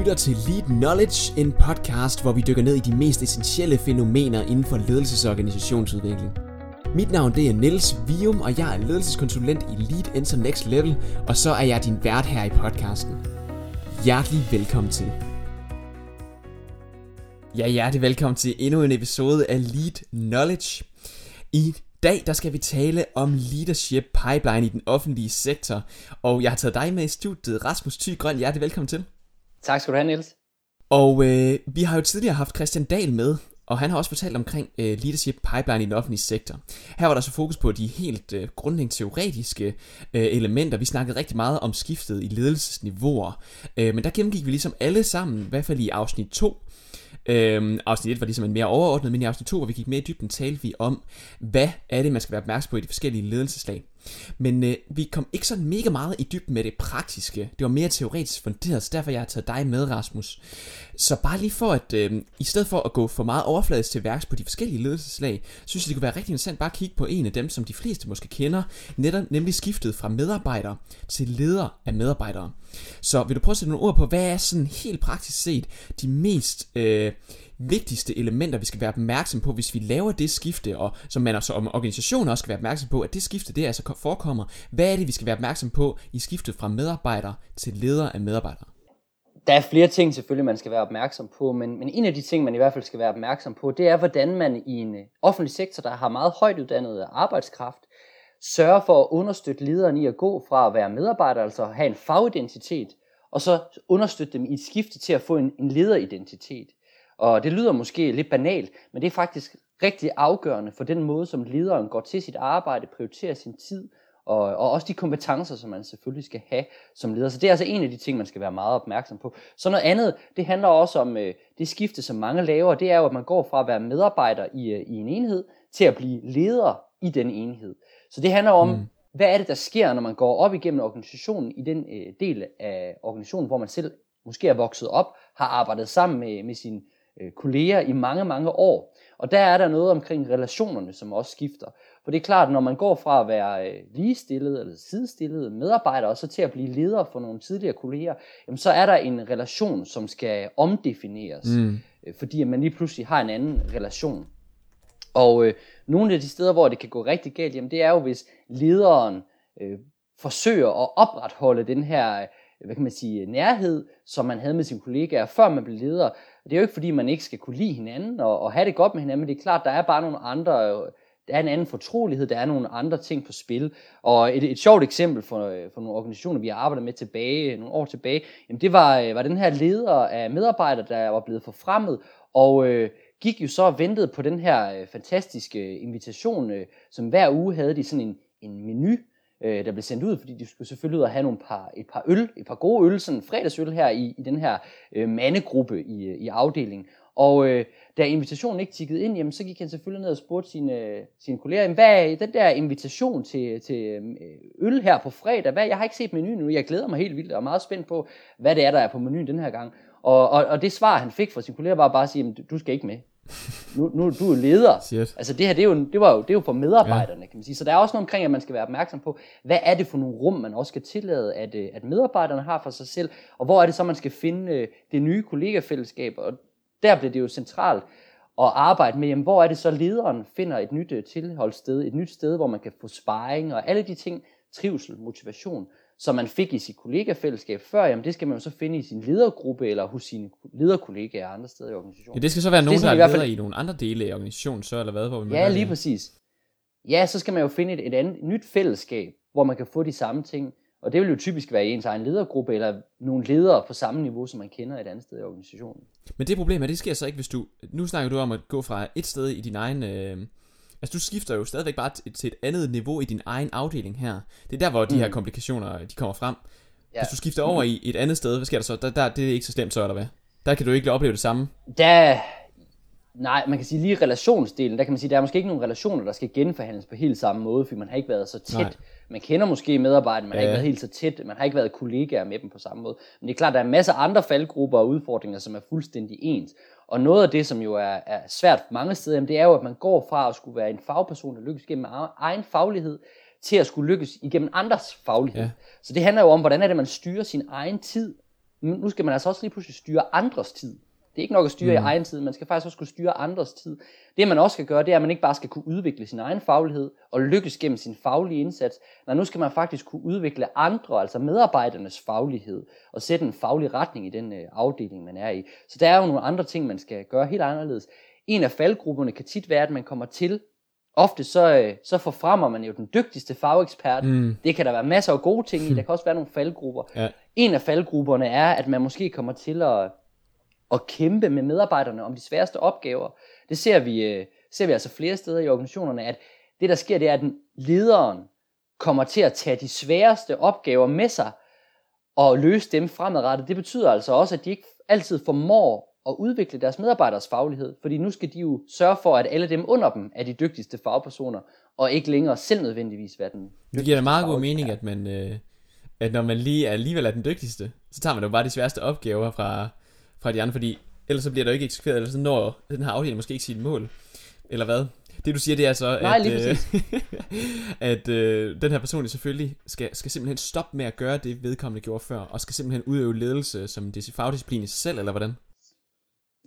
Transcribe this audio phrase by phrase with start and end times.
[0.00, 4.42] lytter til Lead Knowledge, en podcast, hvor vi dykker ned i de mest essentielle fænomener
[4.42, 6.30] inden for ledelses- og organisationsudvikling.
[6.94, 10.96] Mit navn det er Niels Vium, og jeg er ledelseskonsulent i Lead Enter Next Level,
[11.28, 13.14] og så er jeg din vært her i podcasten.
[14.04, 15.12] Hjertelig velkommen til.
[17.56, 20.84] Ja, hjertelig velkommen til endnu en episode af Lead Knowledge.
[21.52, 25.82] I dag der skal vi tale om leadership pipeline i den offentlige sektor,
[26.22, 28.38] og jeg har taget dig med i studiet, Rasmus Thy Grøn.
[28.38, 29.04] Hjertelig velkommen til.
[29.62, 30.34] Tak skal du have, Niels.
[30.90, 34.36] Og øh, vi har jo tidligere haft Christian Dahl med, og han har også fortalt
[34.36, 36.60] omkring øh, leadership pipeline i den offentlige sektor.
[36.98, 39.66] Her var der så fokus på de helt øh, grundlæggende teoretiske
[40.14, 40.78] øh, elementer.
[40.78, 43.42] Vi snakkede rigtig meget om skiftet i ledelsesniveauer.
[43.76, 46.62] Øh, men der gennemgik vi ligesom alle sammen, i hvert fald i afsnit 2,
[47.26, 49.88] Øhm, afsnit 1 var ligesom en mere overordnet, men i afsnit 2, hvor vi gik
[49.88, 51.02] mere i dybden, talte vi om,
[51.38, 53.84] hvad er det, man skal være opmærksom på i de forskellige ledelseslag.
[54.38, 57.40] Men øh, vi kom ikke sådan mega meget i dybden med det praktiske.
[57.40, 60.40] Det var mere teoretisk funderet, så derfor jeg har taget dig med, Rasmus.
[60.96, 64.04] Så bare lige for at, øh, i stedet for at gå for meget overfladisk til
[64.04, 66.94] værks på de forskellige ledelseslag, synes jeg, det kunne være rigtig interessant bare at kigge
[66.96, 68.62] på en af dem, som de fleste måske kender,
[68.96, 70.74] netop, nemlig skiftet fra medarbejder
[71.08, 72.52] til leder af medarbejdere.
[73.00, 75.66] Så vil du prøve at sætte nogle ord på, hvad er sådan helt praktisk set
[76.00, 77.12] de mest øh,
[77.58, 81.34] vigtigste elementer, vi skal være opmærksom på, hvis vi laver det skifte, og som man
[81.34, 84.44] altså, om organisationer også skal være opmærksom på, at det skifte, det altså forekommer.
[84.70, 88.20] Hvad er det, vi skal være opmærksom på i skiftet fra medarbejder til leder af
[88.20, 88.66] medarbejdere?
[89.46, 92.22] Der er flere ting selvfølgelig, man skal være opmærksom på, men, men en af de
[92.22, 94.94] ting, man i hvert fald skal være opmærksom på, det er, hvordan man i en
[94.94, 97.78] øh, offentlig sektor, der har meget højt uddannet øh, arbejdskraft,
[98.42, 101.94] sørger for at understøtte lederen i at gå fra at være medarbejder, altså have en
[101.94, 102.88] fagidentitet,
[103.30, 106.68] og så understøtte dem i et skifte til at få en, en lederidentitet.
[107.18, 111.26] Og det lyder måske lidt banalt, men det er faktisk rigtig afgørende for den måde,
[111.26, 113.88] som lederen går til sit arbejde, prioriterer sin tid,
[114.24, 116.64] og, og også de kompetencer, som man selvfølgelig skal have
[116.94, 117.28] som leder.
[117.28, 119.34] Så det er altså en af de ting, man skal være meget opmærksom på.
[119.56, 122.98] Så noget andet, det handler også om øh, det skifte, som mange laver, det er
[122.98, 125.96] jo, at man går fra at være medarbejder i, øh, i en enhed, til at
[125.96, 127.74] blive leder i den enhed.
[128.10, 130.80] Så det handler om, mm hvad er det, der sker, når man går op igennem
[130.80, 133.92] organisationen, i den øh, del af organisationen, hvor man selv
[134.26, 135.06] måske er vokset op,
[135.36, 136.80] har arbejdet sammen med, med sine
[137.20, 138.96] øh, kolleger i mange, mange år.
[139.18, 141.66] Og der er der noget omkring relationerne, som også skifter.
[142.04, 146.08] For det er klart, når man går fra at være øh, ligestillet eller sidestillet medarbejder,
[146.08, 148.14] og så til at blive leder for nogle tidligere kolleger,
[148.46, 151.46] jamen så er der en relation, som skal omdefineres.
[151.56, 151.78] Mm.
[152.06, 154.26] Øh, fordi man lige pludselig har en anden relation.
[155.14, 155.54] Og øh,
[155.86, 158.26] nogle af de steder, hvor det kan gå rigtig galt, jamen det er jo, hvis
[158.48, 159.22] lederen
[159.60, 159.78] øh,
[160.18, 162.26] forsøger at opretholde den her øh,
[162.64, 166.10] hvad kan man sige, nærhed, som man havde med sine kollegaer, før man blev leder.
[166.44, 168.74] Det er jo ikke, fordi man ikke skal kunne lide hinanden og, og have det
[168.74, 170.92] godt med hinanden, men det er klart, der er bare nogle andre, øh,
[171.28, 173.74] der er en anden fortrolighed, der er nogle andre ting på spil.
[174.02, 177.56] Og et, et sjovt eksempel for, øh, for nogle organisationer, vi har arbejdet med tilbage,
[177.56, 181.42] nogle år tilbage, jamen det var, var den her leder af medarbejdere, der var blevet
[181.42, 181.98] forfremmet,
[182.34, 186.66] og øh, gik jo så og ventede på den her øh, fantastiske øh, invitation, øh,
[186.90, 188.96] som hver uge havde de sådan en, en menu,
[189.40, 191.86] øh, der blev sendt ud, fordi de skulle selvfølgelig ud og have nogle par, et
[191.86, 194.58] par øl, et par gode øl, sådan fredagsøl her i, i den her
[194.92, 196.86] øh, mandegruppe i, øh, i afdelingen.
[197.16, 197.64] Og øh,
[197.96, 201.02] da invitationen ikke tikkede ind, jamen, så gik han selvfølgelig ned og spurgte sine, øh,
[201.18, 204.00] sine kolleger, jamen, hvad er den der invitation til, til
[204.58, 205.52] øl her på fredag?
[205.52, 207.62] Hvad, jeg har ikke set menuen nu, jeg glæder mig helt vildt og er meget
[207.62, 208.06] spændt på,
[208.38, 209.72] hvad det er, der er på menuen den her gang.
[210.02, 212.58] Og, og, og det svar, han fik fra sine kolleger, var bare at sige, du
[212.58, 212.98] skal ikke med
[213.76, 214.80] nu, nu du er leder.
[214.80, 215.14] Shit.
[215.16, 217.26] Altså det her, det er, jo, det, var jo, det er jo for medarbejderne, ja.
[217.26, 217.54] kan man sige.
[217.54, 219.86] Så der er også noget omkring, at man skal være opmærksom på, hvad er det
[219.86, 223.10] for nogle rum, man også skal tillade, at, øh, at medarbejderne har for sig selv,
[223.38, 226.32] og hvor er det så, man skal finde øh, det nye kollegafællesskab, og
[226.82, 227.82] der bliver det jo centralt
[228.38, 231.94] at arbejde med, jamen, hvor er det så, lederen finder et nyt øh, tilholdssted, et
[231.94, 235.66] nyt sted, hvor man kan få sparring, og alle de ting, trivsel, motivation,
[236.00, 238.82] som man fik i sit kollegafællesskab før, jamen det skal man jo så finde i
[238.82, 242.16] sin ledergruppe eller hos sine lederkollegaer andre steder i organisationen.
[242.16, 243.30] Ja, det skal så være nogen, der er leder fald...
[243.30, 245.08] i nogle andre dele af organisationen, så eller hvad?
[245.08, 246.12] Hvor man ja, lige præcis.
[246.88, 249.82] Ja, så skal man jo finde et, et andet, nyt fællesskab, hvor man kan få
[249.82, 250.54] de samme ting.
[250.82, 254.02] Og det vil jo typisk være i ens egen ledergruppe, eller nogle ledere på samme
[254.02, 255.82] niveau, som man kender et andet sted i organisationen.
[256.16, 257.46] Men det problem er, det sker så ikke, hvis du...
[257.70, 259.82] Nu snakker du om at gå fra et sted i din egen...
[259.82, 260.26] Øh,
[260.82, 264.20] Altså du skifter jo stadigvæk bare til et andet niveau i din egen afdeling her.
[264.50, 265.00] Det er der, hvor de mm.
[265.00, 266.34] her komplikationer de kommer frem.
[266.94, 267.00] Ja.
[267.00, 268.76] Hvis du skifter over i et andet sted, hvad sker der så?
[268.76, 270.06] Der, der, det er ikke så slemt så, eller hvad?
[270.46, 271.48] Der kan du ikke opleve det samme?
[271.78, 272.18] Der,
[273.14, 275.62] nej, man kan sige lige relationsdelen, der kan man sige, der er måske ikke nogen
[275.62, 278.58] relationer, der skal genforhandles på helt samme måde, fordi man har ikke været så tæt.
[278.58, 278.72] Nej.
[279.08, 280.40] Man kender måske medarbejderne, man ja.
[280.40, 282.82] har ikke været helt så tæt, man har ikke været kollegaer med dem på samme
[282.82, 282.96] måde.
[283.20, 286.18] Men det er klart, der er en masse andre faldgrupper og udfordringer, som er fuldstændig
[286.22, 286.54] ens.
[286.90, 289.54] Og noget af det, som jo er, er svært mange steder, jamen det er jo,
[289.54, 291.86] at man går fra at skulle være en fagperson, der lykkes gennem
[292.18, 292.98] egen faglighed,
[293.42, 295.42] til at skulle lykkes igennem andres faglighed.
[295.42, 295.50] Ja.
[295.82, 298.14] Så det handler jo om, hvordan er det, man styrer sin egen tid
[298.60, 300.78] nu skal man altså også lige pludselig styre andres tid.
[301.14, 301.84] Det er ikke nok at styre mm.
[301.84, 303.76] i egen tid, man skal faktisk også kunne styre andres tid.
[304.16, 306.18] Det man også skal gøre, det er, at man ikke bare skal kunne udvikle sin
[306.18, 308.78] egen faglighed og lykkes gennem sin faglige indsats.
[309.06, 313.74] Nej, nu skal man faktisk kunne udvikle andre, altså medarbejdernes faglighed, og sætte en faglig
[313.74, 315.44] retning i den øh, afdeling, man er i.
[315.68, 317.86] Så der er jo nogle andre ting, man skal gøre helt anderledes.
[318.26, 320.40] En af faldgrupperne kan tit være, at man kommer til
[320.96, 324.04] ofte så, øh, så forfremmer man jo den dygtigste fagekspert.
[324.04, 324.36] Mm.
[324.44, 326.82] Det kan der være masser af gode ting i, der kan også være nogle faldgrupper.
[326.96, 327.08] Ja.
[327.36, 329.90] En af faldgrupperne er, at man måske kommer til at,
[330.72, 333.08] at kæmpe med medarbejderne om de sværeste opgaver.
[333.48, 336.18] Det ser vi, øh, ser vi altså flere steder i organisationerne, at
[336.60, 337.20] det der sker, det er, at
[337.54, 338.18] lederen
[338.78, 341.32] kommer til at tage de sværeste opgaver med sig
[342.16, 343.48] og løse dem fremadrettet.
[343.48, 347.98] Det betyder altså også, at de ikke altid formår at udvikle deres medarbejderes faglighed, fordi
[347.98, 351.40] nu skal de jo sørge for, at alle dem under dem er de dygtigste fagpersoner,
[351.76, 355.06] og ikke længere selv nødvendigvis være den Det giver da meget god mening, at man,
[355.06, 355.38] øh,
[356.00, 358.50] at når man lige er, alligevel er den dygtigste, så tager man jo bare de
[358.50, 359.68] sværeste opgaver fra,
[360.22, 360.78] fra de andre, fordi
[361.08, 363.44] ellers så bliver der jo ikke eksekveret, eller så når den her afdeling måske ikke
[363.44, 363.90] sit mål,
[364.50, 364.84] eller hvad?
[365.24, 366.56] Det du siger, det er så, Nej, at, øh,
[367.90, 371.80] at øh, den her person selvfølgelig skal, skal simpelthen stoppe med at gøre det, vedkommende
[371.80, 375.32] gjorde før, og skal simpelthen udøve ledelse som fagdisciplin i sig selv, eller hvordan?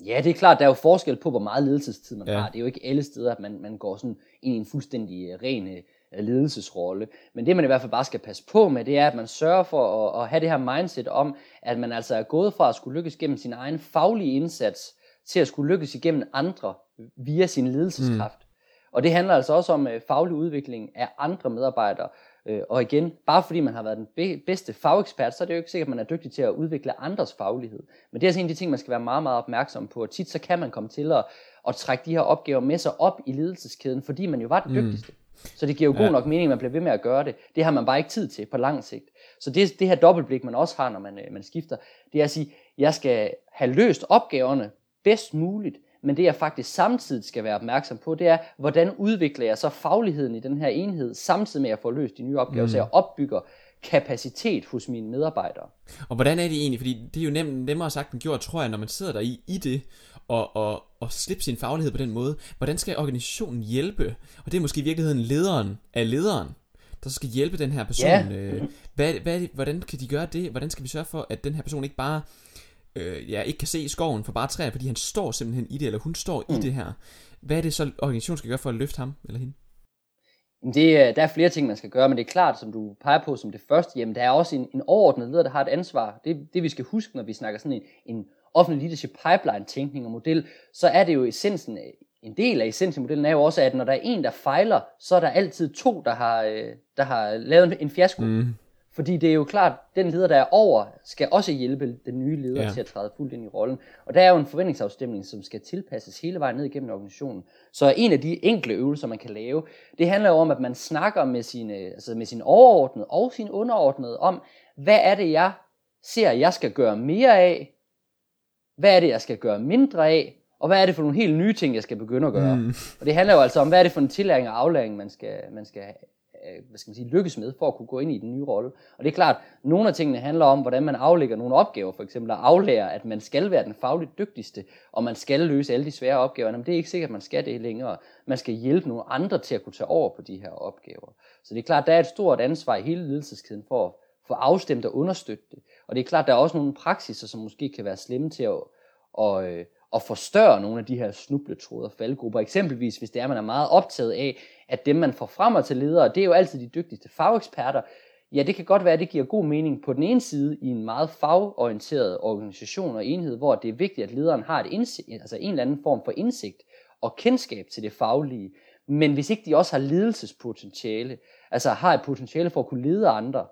[0.05, 2.39] Ja, det er klart, der er jo forskel på, hvor meget ledelsestid man ja.
[2.39, 2.49] har.
[2.49, 5.29] Det er jo ikke alle steder, at man, man går sådan ind i en fuldstændig
[5.29, 5.83] øh, ren øh,
[6.19, 7.07] ledelsesrolle.
[7.33, 9.27] Men det man i hvert fald bare skal passe på med, det er, at man
[9.27, 12.69] sørger for at, at have det her mindset om, at man altså er gået fra
[12.69, 14.93] at skulle lykkes gennem sin egen faglige indsats,
[15.27, 16.73] til at skulle lykkes igennem andre
[17.17, 18.39] via sin ledelseskraft.
[18.39, 18.47] Mm.
[18.91, 22.09] Og det handler altså også om uh, faglig udvikling af andre medarbejdere,
[22.45, 25.57] Øh, og igen, bare fordi man har været den bedste fagekspert, så er det jo
[25.57, 27.83] ikke sikkert, at man er dygtig til at udvikle andres faglighed.
[28.11, 30.01] Men det er altså en af de ting, man skal være meget, meget opmærksom på.
[30.01, 31.25] Og tit så kan man komme til at,
[31.67, 34.73] at trække de her opgaver med sig op i ledelseskæden, fordi man jo var den
[34.73, 34.81] mm.
[34.81, 35.13] dygtigste.
[35.55, 36.11] Så det giver jo god ja.
[36.11, 37.35] nok mening, at man bliver ved med at gøre det.
[37.55, 39.09] Det har man bare ikke tid til på lang sigt.
[39.39, 41.75] Så det, det her dobbeltblik, man også har, når man, øh, man skifter,
[42.13, 44.71] det er at sige, jeg skal have løst opgaverne
[45.03, 49.45] bedst muligt, men det jeg faktisk samtidig skal være opmærksom på, det er, hvordan udvikler
[49.45, 52.65] jeg så fagligheden i den her enhed, samtidig med at få løst de nye opgaver,
[52.65, 52.69] mm.
[52.69, 53.39] så jeg opbygger
[53.83, 55.65] kapacitet hos mine medarbejdere.
[56.09, 58.61] Og hvordan er det egentlig, fordi det er jo nem, nemmere sagt end gjort, tror
[58.61, 59.81] jeg, når man sidder der i, i det,
[60.27, 62.37] og, og, og slippe sin faglighed på den måde.
[62.57, 64.15] Hvordan skal organisationen hjælpe?
[64.45, 66.49] Og det er måske i virkeligheden lederen af lederen,
[67.03, 68.07] der skal hjælpe den her person.
[68.07, 68.27] Ja.
[68.31, 68.63] Øh,
[68.95, 70.51] hvad, hvad, hvordan kan de gøre det?
[70.51, 72.21] Hvordan skal vi sørge for, at den her person ikke bare
[72.95, 75.85] øh, ja, ikke kan se skoven for bare træer, fordi han står simpelthen i det,
[75.85, 76.55] eller hun står mm.
[76.55, 76.91] i det her.
[77.41, 79.53] Hvad er det så, organisationen skal gøre for at løfte ham eller hende?
[80.73, 83.19] Det, der er flere ting, man skal gøre, men det er klart, som du peger
[83.25, 85.67] på som det første, jamen der er også en, en overordnet leder, der har et
[85.67, 86.21] ansvar.
[86.25, 90.05] Det, det vi skal huske, når vi snakker sådan en, en offentlig leadership pipeline tænkning
[90.05, 91.77] og model, så er det jo essensen,
[92.21, 94.79] en del af essensen modellen er jo også, at når der er en, der fejler,
[94.99, 98.21] så er der altid to, der har, øh, der har lavet en fiasko.
[98.21, 98.55] Mm.
[98.95, 102.41] Fordi det er jo klart, den leder, der er over, skal også hjælpe den nye
[102.41, 102.69] leder ja.
[102.69, 103.77] til at træde fuldt ind i rollen.
[104.05, 107.43] Og der er jo en forventningsafstemning, som skal tilpasses hele vejen ned igennem organisationen.
[107.71, 109.63] Så en af de enkle øvelser, man kan lave,
[109.97, 113.49] det handler jo om, at man snakker med sine, altså med sin overordnede og sin
[113.49, 114.41] underordnede om,
[114.77, 115.51] hvad er det, jeg
[116.03, 117.72] ser, jeg skal gøre mere af?
[118.75, 120.39] Hvad er det, jeg skal gøre mindre af?
[120.59, 122.55] Og hvad er det for nogle helt nye ting, jeg skal begynde at gøre?
[122.55, 122.73] Mm.
[122.99, 125.09] Og det handler jo altså om, hvad er det for en tillæring og aflæring, man
[125.09, 125.83] skal, man skal
[126.45, 128.43] Øh, hvad skal man sige, lykkes med for at kunne gå ind i den nye
[128.43, 128.71] rolle.
[128.97, 132.03] Og det er klart, nogle af tingene handler om, hvordan man aflægger nogle opgaver, for
[132.03, 135.85] eksempel at aflære, at man skal være den fagligt dygtigste, og man skal løse alle
[135.85, 136.51] de svære opgaver.
[136.51, 137.97] Men det er ikke sikkert, at man skal det længere.
[138.25, 141.13] Man skal hjælpe nogle andre til at kunne tage over på de her opgaver.
[141.43, 143.91] Så det er klart, der er et stort ansvar i hele ledelseskæden for at
[144.27, 145.59] få afstemt og understøtte det.
[145.87, 148.43] Og det er klart, der er også nogle praksiser, som måske kan være slemme til
[148.43, 148.59] at,
[149.13, 152.39] og, øh, at forstørre nogle af de her snubletråde og faldgrupper.
[152.39, 154.37] Eksempelvis, hvis det er, man er meget optaget af,
[154.69, 157.81] at dem, man får frem til ledere, det er jo altid de dygtigste fageksperter.
[158.31, 160.67] Ja, det kan godt være, at det giver god mening på den ene side i
[160.67, 165.07] en meget fagorienteret organisation og enhed, hvor det er vigtigt, at lederen har et indsigt,
[165.11, 166.63] altså en eller anden form for indsigt
[167.01, 168.51] og kendskab til det faglige.
[168.87, 171.17] Men hvis ikke de også har ledelsespotentiale,
[171.51, 173.47] altså har et potentiale for at kunne lede andre,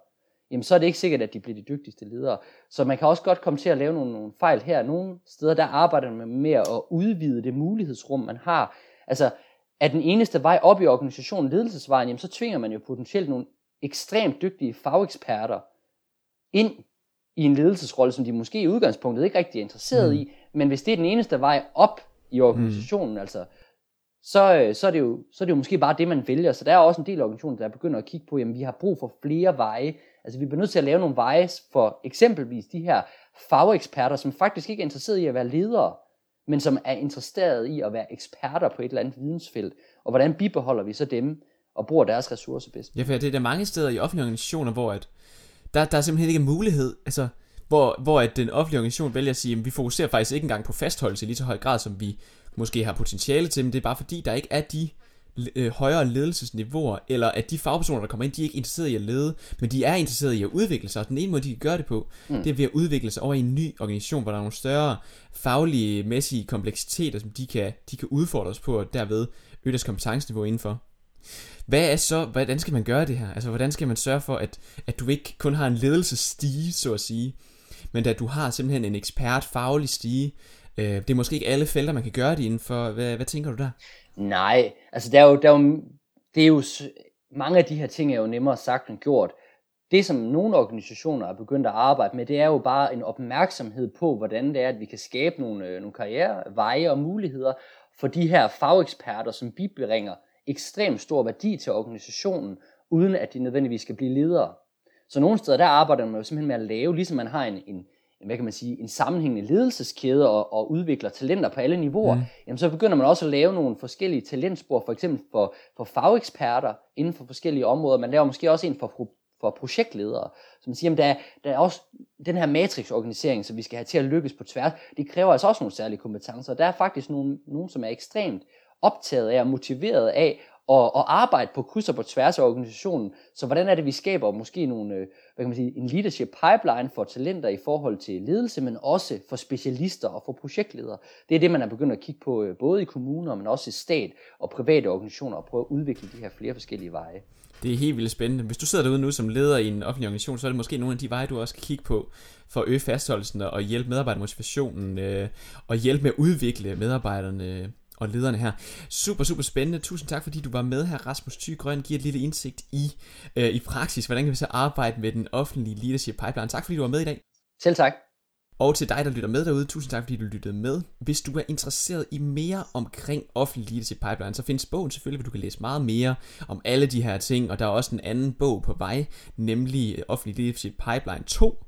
[0.52, 2.38] jamen så er det ikke sikkert, at de bliver de dygtigste ledere.
[2.70, 4.84] Så man kan også godt komme til at lave nogle, nogle fejl her.
[4.84, 8.78] Nogle steder, der arbejder man med at udvide det mulighedsrum, man har.
[9.08, 9.32] Altså,
[9.80, 13.46] er den eneste vej op i organisationen ledelsesvejen, jamen så tvinger man jo potentielt nogle
[13.82, 15.60] ekstremt dygtige fageksperter
[16.54, 16.72] ind
[17.36, 20.20] i en ledelsesrolle, som de måske i udgangspunktet ikke rigtig er interesseret mm.
[20.20, 23.18] i, men hvis det er den eneste vej op i organisationen, mm.
[23.18, 23.46] altså,
[24.24, 26.52] så, øh, så, er det jo, så er det jo måske bare det, man vælger.
[26.52, 28.78] Så der er også en del organisationer, der begynder at kigge på, jamen vi har
[28.80, 29.94] brug for flere veje.
[30.26, 33.02] Altså vi bliver nødt til at lave nogle veje for eksempelvis de her
[33.50, 35.94] fageksperter, som faktisk ikke er interesseret i at være ledere,
[36.48, 39.74] men som er interesseret i at være eksperter på et eller andet vidensfelt.
[40.06, 41.42] Og hvordan bibeholder vi så dem
[41.76, 42.96] og bruger deres ressourcer bedst?
[42.96, 45.10] Ja, for det er der mange steder i offentlige organisationer, hvor at
[45.74, 46.96] der, der er simpelthen ikke mulighed.
[47.06, 47.28] Altså,
[47.68, 50.64] hvor, hvor at den offentlige organisation vælger at sige, at vi fokuserer faktisk ikke engang
[50.64, 52.20] på fastholdelse i lige så høj grad, som vi
[52.56, 54.90] måske har potentiale til, men det er bare fordi, der ikke er de
[55.56, 58.96] øh, højere ledelsesniveauer, eller at de fagpersoner, der kommer ind, de er ikke interesseret i
[58.96, 61.50] at lede, men de er interesseret i at udvikle sig, og den ene måde, de
[61.50, 62.44] kan gøre det på, mm.
[62.44, 64.56] det er ved at udvikle sig over i en ny organisation, hvor der er nogle
[64.56, 64.98] større
[65.34, 69.28] faglige, mæssige kompleksiteter, som de kan, de kan udfordre os på, og derved
[69.66, 70.82] øge deres kompetenceniveau indenfor.
[71.66, 73.34] Hvad er så, hvordan skal man gøre det her?
[73.34, 76.94] Altså, hvordan skal man sørge for, at, at du ikke kun har en ledelsesstige, så
[76.94, 77.36] at sige,
[77.92, 80.32] men at du har simpelthen en ekspert faglig stige.
[80.78, 82.92] Øh, det er måske ikke alle felter, man kan gøre det indenfor.
[82.92, 83.70] Hvad, hvad tænker du der?
[84.16, 85.82] Nej, altså der er jo, der er jo,
[86.36, 86.64] det er jo,
[87.32, 89.32] mange af de her ting er jo nemmere sagt end gjort.
[89.92, 93.92] Det, som nogle organisationer er begyndt at arbejde med, det er jo bare en opmærksomhed
[94.00, 97.54] på, hvordan det er, at vi kan skabe nogle, øh, nogle karriereveje og muligheder
[98.00, 100.16] for de her fageksperter, som bibringer
[100.48, 102.58] ekstremt stor værdi til organisationen,
[102.90, 104.54] uden at de nødvendigvis skal blive ledere.
[105.10, 107.64] Så nogle steder, der arbejder man jo simpelthen med at lave, ligesom man har en,
[107.68, 107.86] en,
[108.26, 112.22] hvad kan man sige, en sammenhængende ledelseskæde og, og udvikler talenter på alle niveauer, mm.
[112.48, 116.74] jamen så begynder man også at lave nogle forskellige talentspor, for eksempel for, for fageksperter
[116.96, 117.98] inden for forskellige områder.
[117.98, 119.08] Man laver måske også en for,
[119.42, 120.30] for projektledere,
[120.62, 121.82] som siger, at der, der er også
[122.26, 125.48] den her matrixorganisering, som vi skal have til at lykkes på tværs, det kræver altså
[125.48, 126.54] også nogle særlige kompetencer.
[126.54, 128.44] Der er faktisk nogen, nogen som er ekstremt
[128.82, 133.14] optaget af og motiveret af og, og arbejde på kryds og på tværs af organisationen.
[133.36, 136.28] Så hvordan er det, vi skaber måske nogle, øh, hvad kan man sige, en leadership
[136.28, 140.98] pipeline for talenter i forhold til ledelse, men også for specialister og for projektledere.
[141.30, 143.70] Det er det, man er begyndt at kigge på, øh, både i kommuner, men også
[143.70, 147.22] i stat og private organisationer, og prøve at udvikle de her flere forskellige veje.
[147.64, 148.44] Det er helt vildt spændende.
[148.44, 150.78] Hvis du sidder derude nu som leder i en offentlig organisation, så er det måske
[150.78, 152.10] nogle af de veje, du også kan kigge på
[152.50, 155.30] for at øge fastholdelsen og hjælpe medarbejdermotivationen øh,
[155.68, 158.52] og hjælpe med at udvikle medarbejderne og lederne her.
[158.90, 159.80] Super, super spændende.
[159.80, 161.82] Tusind tak, fordi du var med her, Rasmus Thy Grøn.
[161.82, 162.92] Giver et lille indsigt i,
[163.36, 164.06] øh, i praksis.
[164.06, 166.48] Hvordan kan vi så arbejde med den offentlige leadership pipeline?
[166.48, 167.22] Tak, fordi du var med i dag.
[167.64, 167.94] Selv tak.
[168.60, 170.82] Og til dig, der lytter med derude, tusind tak, fordi du lyttede med.
[171.00, 175.26] Hvis du er interesseret i mere omkring offentlig leadership pipeline, så findes bogen selvfølgelig, hvor
[175.26, 176.16] du kan læse meget mere
[176.48, 177.52] om alle de her ting.
[177.52, 179.06] Og der er også en anden bog på vej,
[179.38, 181.64] nemlig offentlig leadership pipeline 2,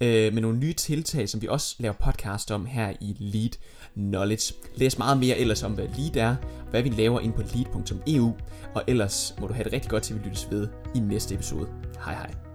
[0.00, 3.50] øh, med nogle nye tiltag, som vi også laver podcast om her i Lead
[3.94, 4.54] Knowledge.
[4.76, 6.36] Læs meget mere ellers om, hvad Lead er,
[6.70, 8.32] hvad vi laver ind på lead.eu,
[8.74, 11.68] og ellers må du have det rigtig godt til, vi lyttes ved i næste episode.
[12.04, 12.47] Hej hej.